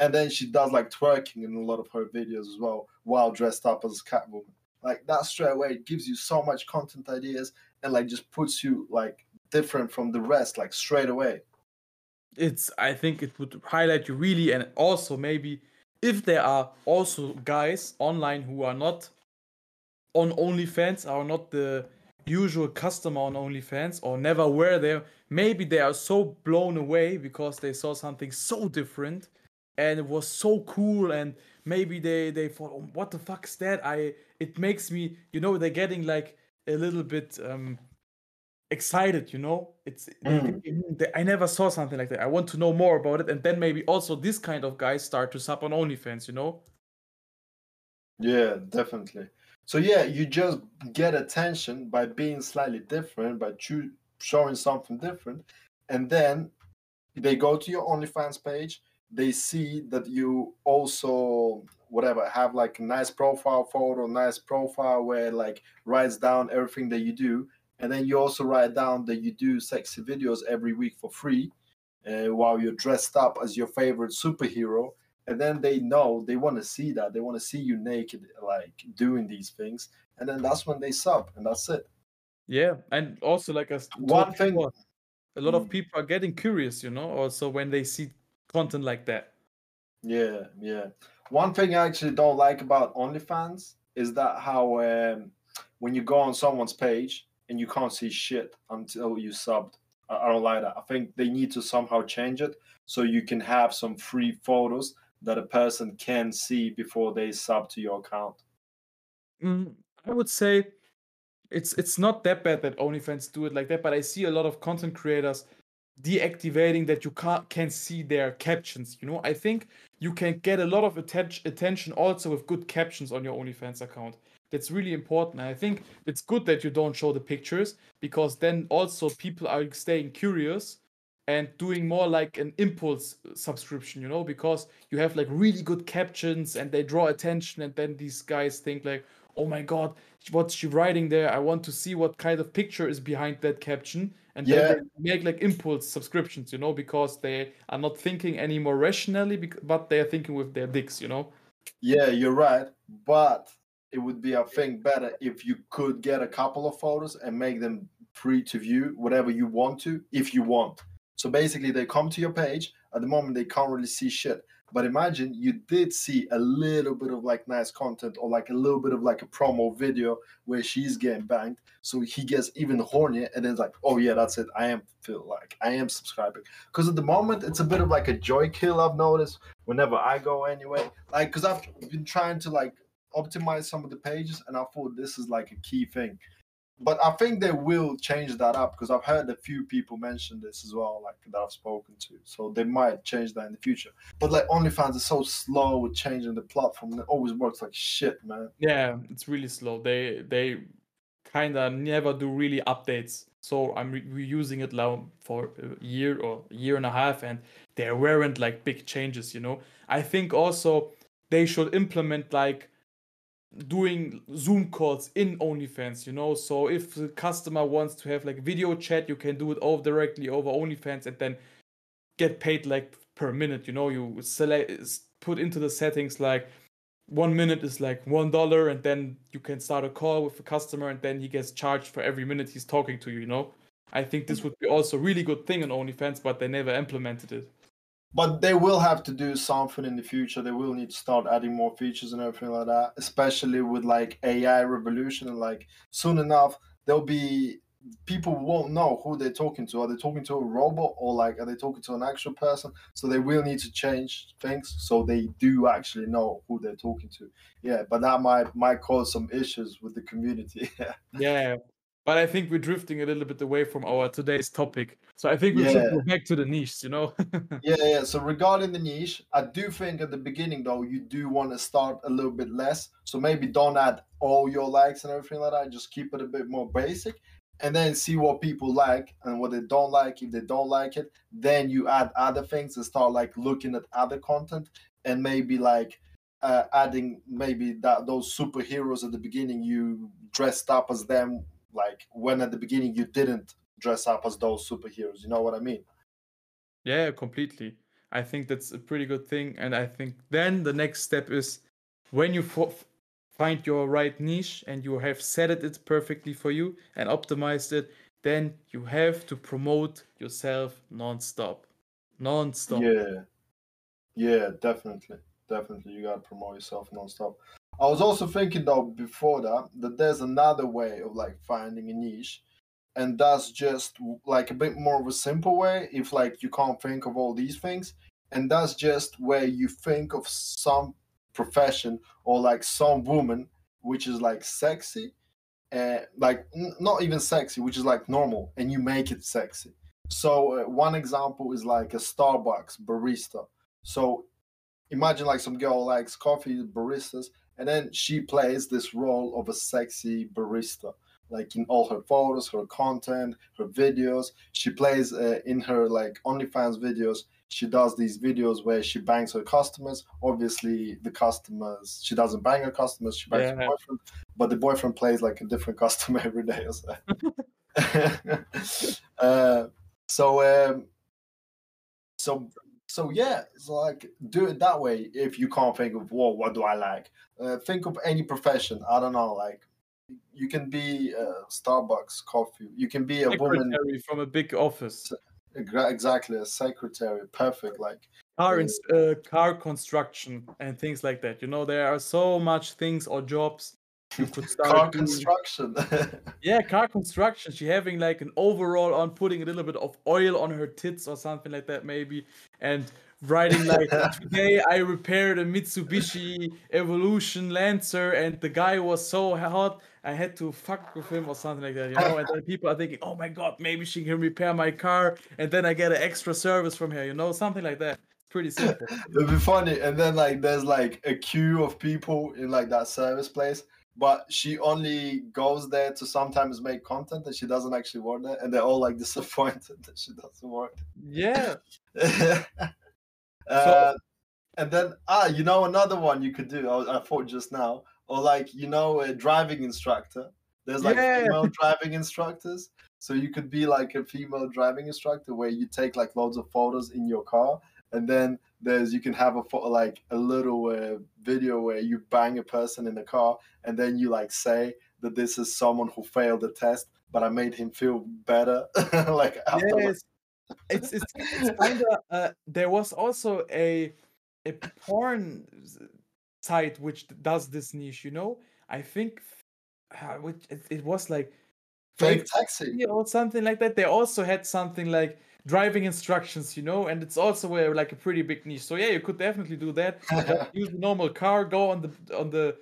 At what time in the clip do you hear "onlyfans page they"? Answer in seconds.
57.86-59.32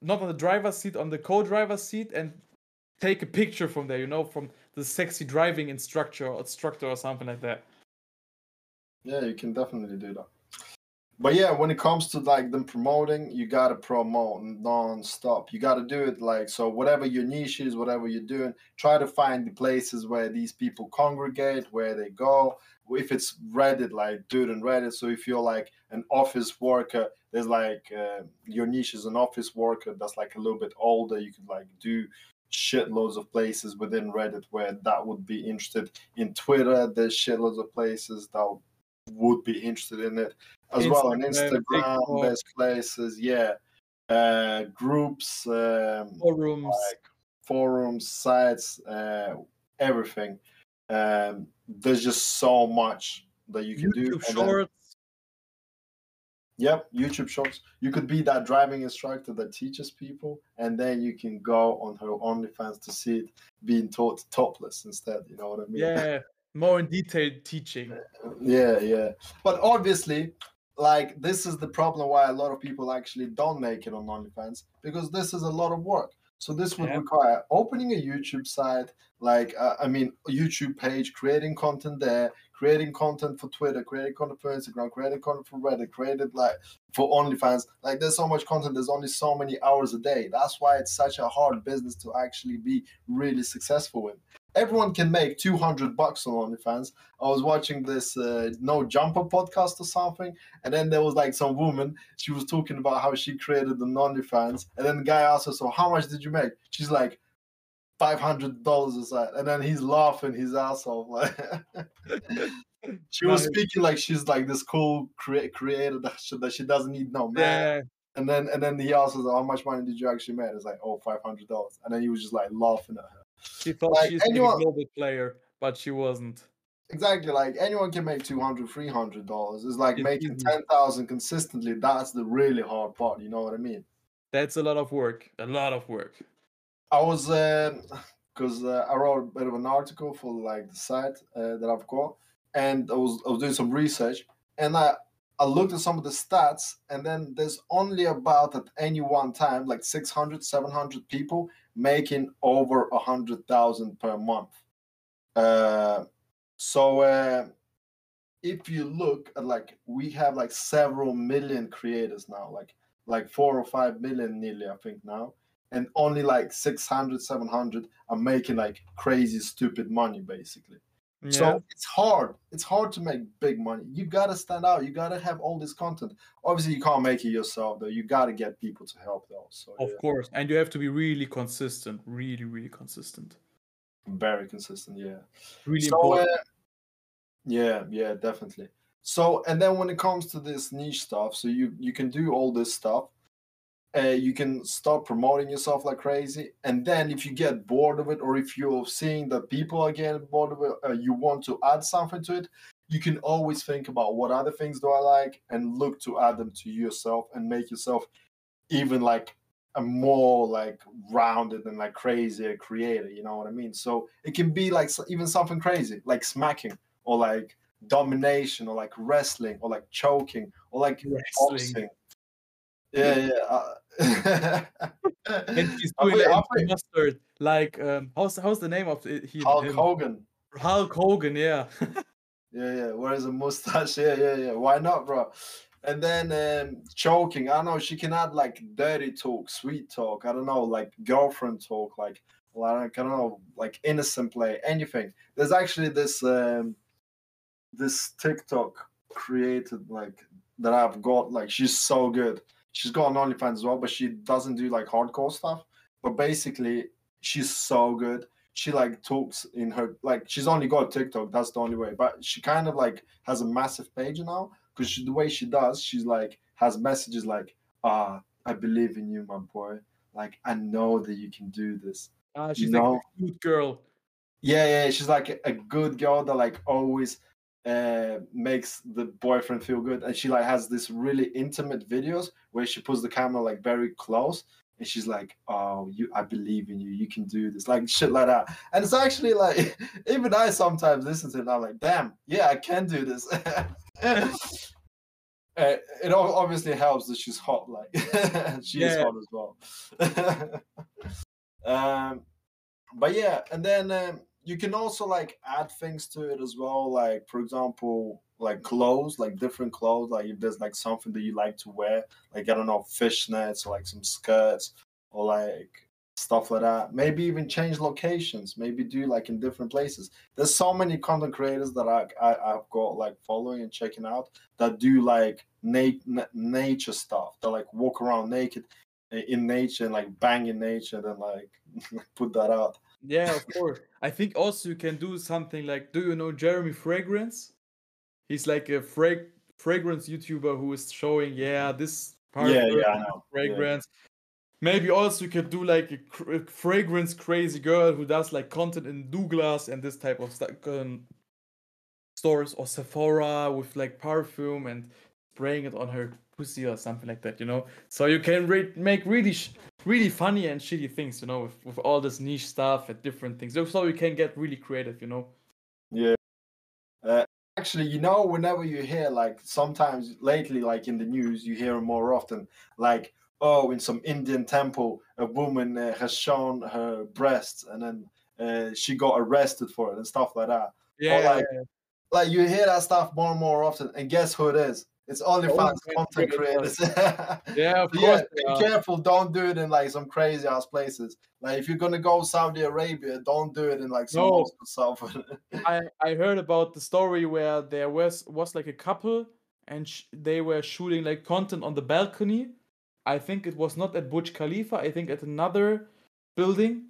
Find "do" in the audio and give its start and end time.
9.96-10.14, 15.86-16.02, 24.28-24.42, 31.80-32.06, 54.26-54.32, 192.10-192.32, 204.80-204.90, 254.56-254.68, 271.50-271.78, 287.24-287.50, 292.86-293.04, 318.84-319.06, 324.78-325.00, 334.96-335.18, 335.92-336.00, 345.50-345.64, 389.34-389.44, 393.54-393.68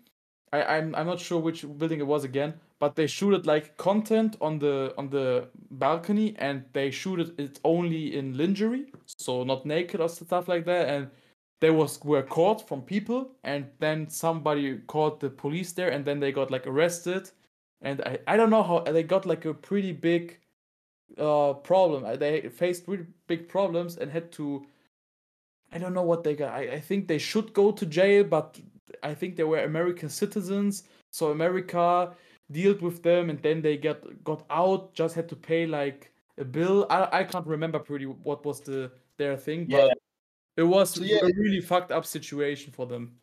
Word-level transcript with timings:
I 0.53 0.63
I'm 0.63 0.95
I'm 0.95 1.07
not 1.07 1.19
sure 1.19 1.41
which 1.41 1.63
building 1.63 1.99
it 1.99 2.07
was 2.07 2.23
again 2.23 2.55
but 2.81 2.97
they 2.97 3.07
shooted 3.07 3.47
like 3.47 3.77
content 3.77 4.37
on 4.41 4.59
the 4.59 4.95
on 4.99 5.09
the 5.11 5.49
balcony 5.71 6.35
and 6.39 6.65
they 6.73 6.91
shooted 6.91 7.39
it 7.41 7.61
only 7.65 8.17
in 8.17 8.37
lingerie 8.37 8.87
so 9.07 9.45
not 9.45 9.65
naked 9.65 10.01
or 10.01 10.09
stuff 10.09 10.49
like 10.49 10.65
that 10.65 10.89
and 10.89 11.09
they 11.61 11.71
was 11.71 12.03
were 12.05 12.23
caught 12.23 12.67
from 12.69 12.83
people 12.83 13.31
and 13.45 13.67
then 13.79 14.09
somebody 14.09 14.79
called 14.87 15.21
the 15.21 15.31
police 15.31 15.73
there 15.73 15.91
and 15.91 16.05
then 16.05 16.21
they 16.21 16.33
got 16.33 16.51
like 16.51 16.67
arrested 16.67 17.31
and 17.83 18.01
i, 18.03 18.19
I 18.27 18.37
don't 18.37 18.51
know 18.51 18.63
how 18.63 18.81
they 18.81 19.03
got 19.03 19.27
like 19.27 19.45
a 19.45 19.55
pretty 19.55 19.93
big 19.93 20.39
uh 21.19 21.53
problem. 21.53 22.19
They 22.19 22.49
faced 22.49 22.89
really 22.89 23.07
big 23.27 23.49
problems 23.49 23.97
and 23.99 24.11
had 24.11 24.33
to 24.33 24.67
i 25.73 25.79
don't 25.79 25.95
know 25.95 26.03
what 26.03 26.25
they 26.25 26.35
got. 26.35 26.53
I, 26.53 26.75
I 26.75 26.81
think 26.81 27.09
they 27.09 27.19
should 27.19 27.53
go 27.53 27.71
to 27.73 27.87
jail 27.87 28.25
but 28.25 28.59
i 29.03 29.15
think 29.15 29.37
they 29.37 29.45
were 29.45 29.63
american 29.63 30.09
citizens 30.09 30.85
so 31.11 31.31
america 31.31 32.15
dealt 32.51 32.83
with 32.83 33.03
them 33.03 33.31
and 33.31 33.43
then 33.43 33.63
they 33.63 33.77
get 33.77 34.23
got 34.25 34.45
out 34.51 34.95
just 34.95 35.15
had 35.15 35.29
to 35.29 35.37
pay 35.37 35.67
like 35.67 36.13
a 36.39 36.45
bill. 36.45 36.87
I, 36.91 37.21
I 37.21 37.25
can't 37.25 37.47
remember 37.47 37.79
pretty 37.79 38.07
what 38.07 38.45
was 38.45 38.61
the 38.61 38.91
their 39.17 39.37
thing 39.37 39.67
but 39.67 39.77
yeah. 39.77 39.93
it 40.57 40.65
was 40.65 40.91
so, 40.91 41.03
yeah. 41.03 41.21
a 41.23 41.31
really 41.37 41.61
fucked 41.61 41.93
up 41.93 42.05
situation 42.05 42.73
for 42.73 42.87
them. 42.87 43.17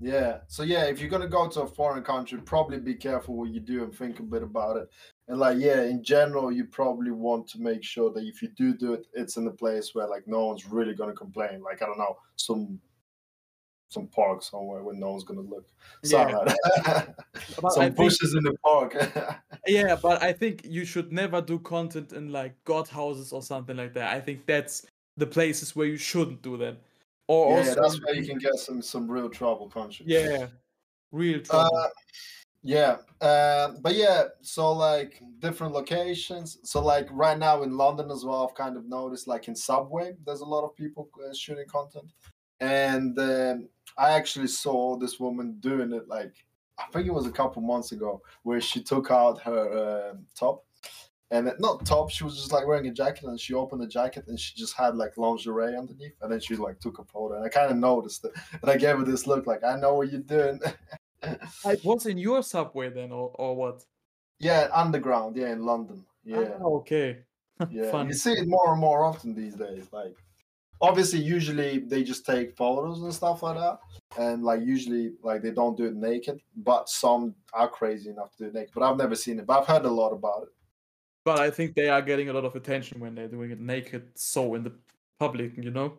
Yeah. 0.00 0.38
So 0.46 0.62
yeah 0.62 0.84
if 0.84 1.00
you're 1.00 1.10
gonna 1.10 1.28
go 1.28 1.48
to 1.48 1.62
a 1.62 1.66
foreign 1.66 2.04
country 2.04 2.38
probably 2.40 2.78
be 2.78 2.94
careful 2.94 3.36
what 3.36 3.50
you 3.50 3.60
do 3.60 3.84
and 3.84 3.94
think 3.94 4.20
a 4.20 4.22
bit 4.22 4.42
about 4.42 4.76
it. 4.76 4.88
And 5.28 5.38
like 5.38 5.58
yeah 5.58 5.82
in 5.82 6.04
general 6.04 6.52
you 6.52 6.66
probably 6.66 7.10
want 7.10 7.48
to 7.48 7.60
make 7.60 7.82
sure 7.82 8.12
that 8.12 8.22
if 8.22 8.40
you 8.40 8.48
do 8.56 8.76
do 8.76 8.92
it 8.92 9.06
it's 9.14 9.36
in 9.36 9.46
a 9.46 9.52
place 9.52 9.94
where 9.94 10.06
like 10.06 10.26
no 10.26 10.46
one's 10.46 10.66
really 10.66 10.94
gonna 10.94 11.12
complain. 11.12 11.60
Like 11.60 11.82
i 11.82 11.86
don't 11.86 11.98
know 11.98 12.16
some 12.36 12.78
some 13.88 14.06
park 14.08 14.42
somewhere 14.42 14.82
where 14.82 14.94
no 14.94 15.12
one's 15.12 15.24
gonna 15.24 15.40
look. 15.40 15.66
Yeah. 16.02 16.44
some 17.70 17.92
bushes 17.92 18.34
in 18.34 18.42
the 18.42 18.54
park. 18.62 18.96
yeah, 19.66 19.96
but 19.96 20.22
I 20.22 20.32
think 20.32 20.62
you 20.64 20.84
should 20.84 21.12
never 21.12 21.40
do 21.40 21.58
content 21.58 22.12
in 22.12 22.32
like 22.32 22.56
god 22.64 22.88
houses 22.88 23.32
or 23.32 23.42
something 23.42 23.76
like 23.76 23.94
that. 23.94 24.12
I 24.12 24.20
think 24.20 24.46
that's 24.46 24.86
the 25.16 25.26
places 25.26 25.76
where 25.76 25.86
you 25.86 25.96
shouldn't 25.96 26.42
do 26.42 26.56
that. 26.58 26.76
Or 27.28 27.58
yeah, 27.58 27.74
that's 27.74 28.02
where 28.04 28.14
you 28.14 28.26
can 28.26 28.38
get 28.38 28.54
some 28.56 28.82
some 28.82 29.10
real 29.10 29.30
trouble 29.30 29.68
country. 29.68 30.04
Yeah, 30.06 30.48
real 31.12 31.40
trouble. 31.40 31.76
Uh, 31.76 31.88
yeah, 32.62 32.96
uh, 33.20 33.72
but 33.82 33.94
yeah, 33.94 34.24
so 34.40 34.72
like 34.72 35.22
different 35.38 35.74
locations. 35.74 36.58
So 36.64 36.82
like 36.82 37.08
right 37.10 37.38
now 37.38 37.62
in 37.62 37.76
London 37.76 38.10
as 38.10 38.24
well, 38.24 38.46
I've 38.46 38.54
kind 38.54 38.76
of 38.76 38.86
noticed 38.86 39.28
like 39.28 39.48
in 39.48 39.54
Subway, 39.54 40.14
there's 40.26 40.40
a 40.40 40.46
lot 40.46 40.64
of 40.64 40.74
people 40.74 41.08
uh, 41.22 41.34
shooting 41.34 41.66
content 41.68 42.10
and 42.64 43.18
um, 43.18 43.68
I 43.98 44.12
actually 44.12 44.46
saw 44.46 44.96
this 44.96 45.20
woman 45.20 45.58
doing 45.60 45.92
it 45.92 46.08
like 46.08 46.32
I 46.78 46.86
think 46.92 47.06
it 47.06 47.12
was 47.12 47.26
a 47.26 47.30
couple 47.32 47.62
months 47.62 47.92
ago, 47.92 48.22
where 48.42 48.60
she 48.60 48.82
took 48.82 49.10
out 49.10 49.40
her 49.42 50.12
uh, 50.12 50.16
top, 50.34 50.64
and 51.30 51.52
not 51.60 51.86
top, 51.86 52.10
she 52.10 52.24
was 52.24 52.36
just 52.36 52.52
like 52.52 52.66
wearing 52.66 52.88
a 52.88 52.92
jacket, 52.92 53.24
and 53.24 53.38
she 53.38 53.54
opened 53.54 53.82
the 53.82 53.86
jacket, 53.86 54.24
and 54.26 54.40
she 54.40 54.56
just 54.56 54.74
had 54.74 54.96
like 54.96 55.16
lingerie 55.16 55.76
underneath, 55.76 56.16
and 56.22 56.32
then 56.32 56.40
she 56.40 56.56
like 56.56 56.80
took 56.80 56.98
a 56.98 57.04
photo, 57.04 57.36
and 57.36 57.44
I 57.44 57.48
kind 57.48 57.70
of 57.70 57.76
noticed 57.76 58.24
it, 58.24 58.32
and 58.62 58.70
I 58.70 58.76
gave 58.76 58.96
her 58.96 59.04
this 59.04 59.26
look 59.26 59.46
like 59.46 59.62
I 59.62 59.76
know 59.76 59.94
what 59.94 60.10
you're 60.10 60.20
doing. 60.20 60.58
it 61.22 61.84
was 61.84 62.06
in 62.06 62.18
your 62.18 62.42
subway 62.42 62.88
then, 62.88 63.12
or 63.12 63.30
or 63.34 63.54
what? 63.54 63.84
Yeah, 64.40 64.68
underground. 64.72 65.36
Yeah, 65.36 65.52
in 65.52 65.64
London. 65.64 66.04
Yeah. 66.24 66.56
Oh, 66.60 66.78
okay. 66.78 67.18
yeah, 67.70 68.02
you 68.02 68.14
see 68.14 68.32
it 68.32 68.48
more 68.48 68.72
and 68.72 68.80
more 68.80 69.04
often 69.04 69.34
these 69.34 69.54
days. 69.54 69.86
Like 69.92 70.16
obviously 70.80 71.20
usually 71.20 71.78
they 71.78 72.02
just 72.02 72.26
take 72.26 72.56
photos 72.56 73.02
and 73.02 73.14
stuff 73.14 73.42
like 73.42 73.56
that. 73.56 73.78
And 74.18 74.44
like 74.44 74.60
usually 74.62 75.12
like 75.22 75.42
they 75.42 75.50
don't 75.50 75.76
do 75.76 75.86
it 75.86 75.94
naked 75.94 76.40
but 76.56 76.88
some 76.88 77.34
are 77.52 77.68
crazy 77.68 78.10
enough 78.10 78.30
to 78.32 78.38
do 78.38 78.44
it 78.46 78.54
naked 78.54 78.70
but 78.74 78.82
i've 78.82 78.96
never 78.96 79.14
seen 79.14 79.38
it 79.38 79.46
but 79.46 79.60
i've 79.60 79.66
heard 79.66 79.84
a 79.84 79.90
lot 79.90 80.10
about 80.10 80.44
it. 80.44 80.48
But 81.24 81.40
i 81.40 81.50
think 81.50 81.74
they 81.74 81.88
are 81.88 82.02
getting 82.02 82.28
a 82.28 82.32
lot 82.32 82.44
of 82.44 82.54
attention 82.54 83.00
when 83.00 83.14
they're 83.14 83.28
doing 83.28 83.50
it 83.50 83.60
naked 83.60 84.10
so 84.14 84.54
in 84.54 84.62
the 84.62 84.72
public 85.18 85.56
you 85.56 85.70
know? 85.70 85.98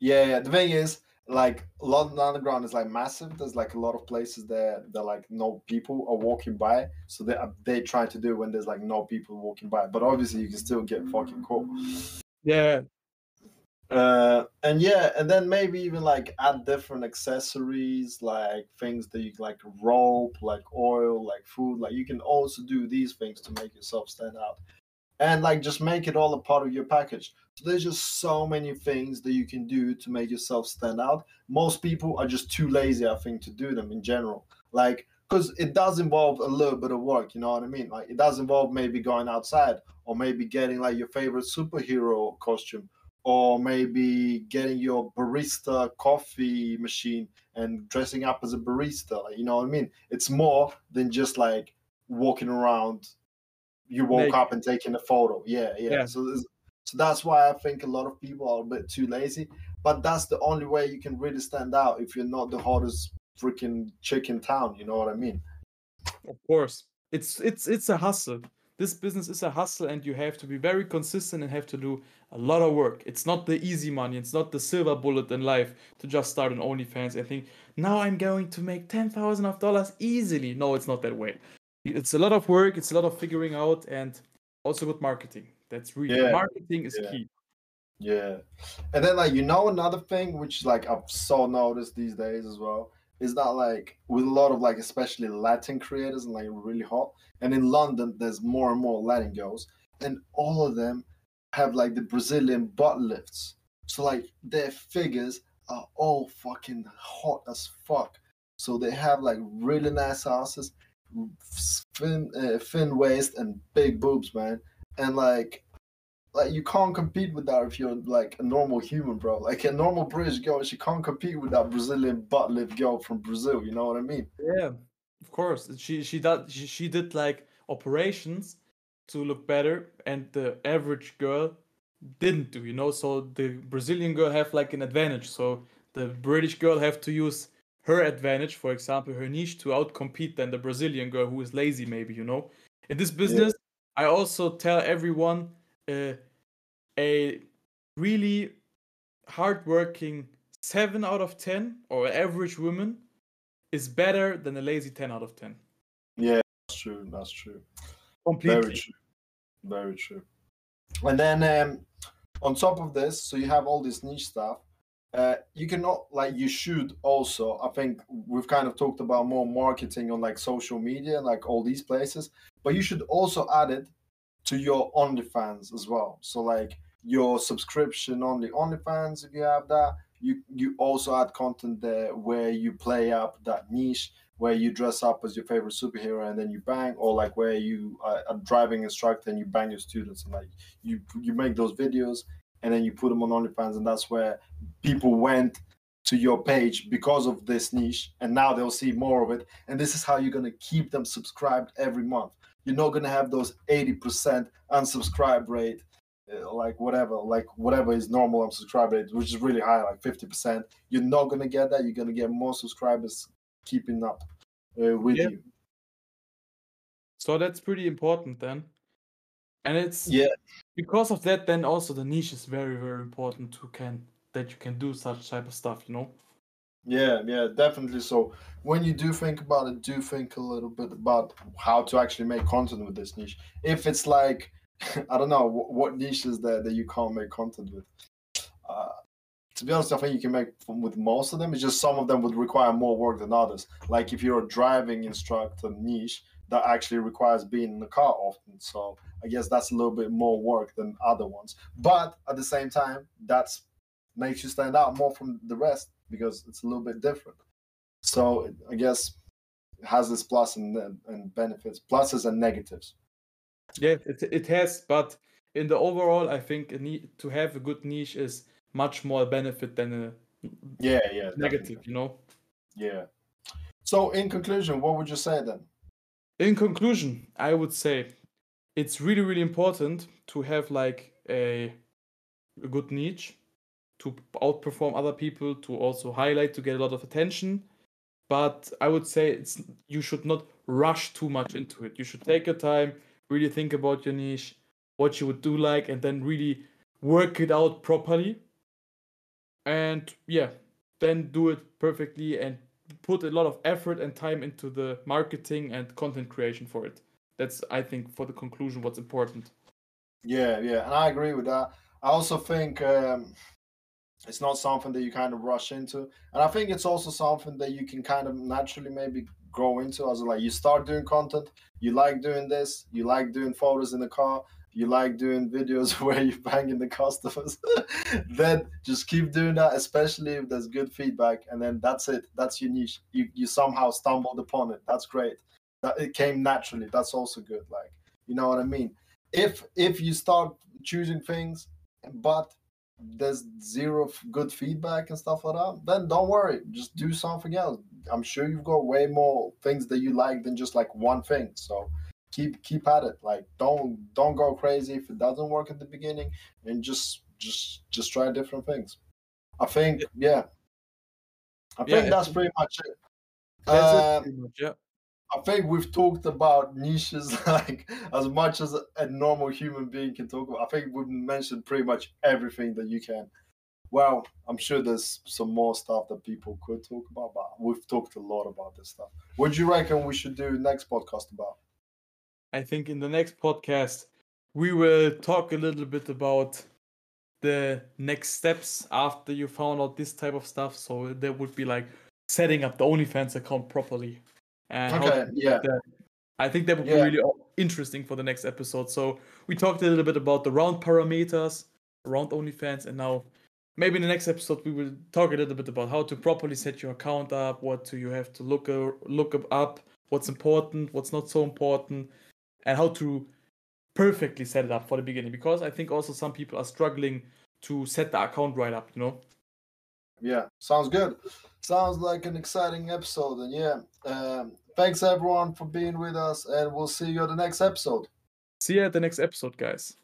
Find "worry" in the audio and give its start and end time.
346.28-346.60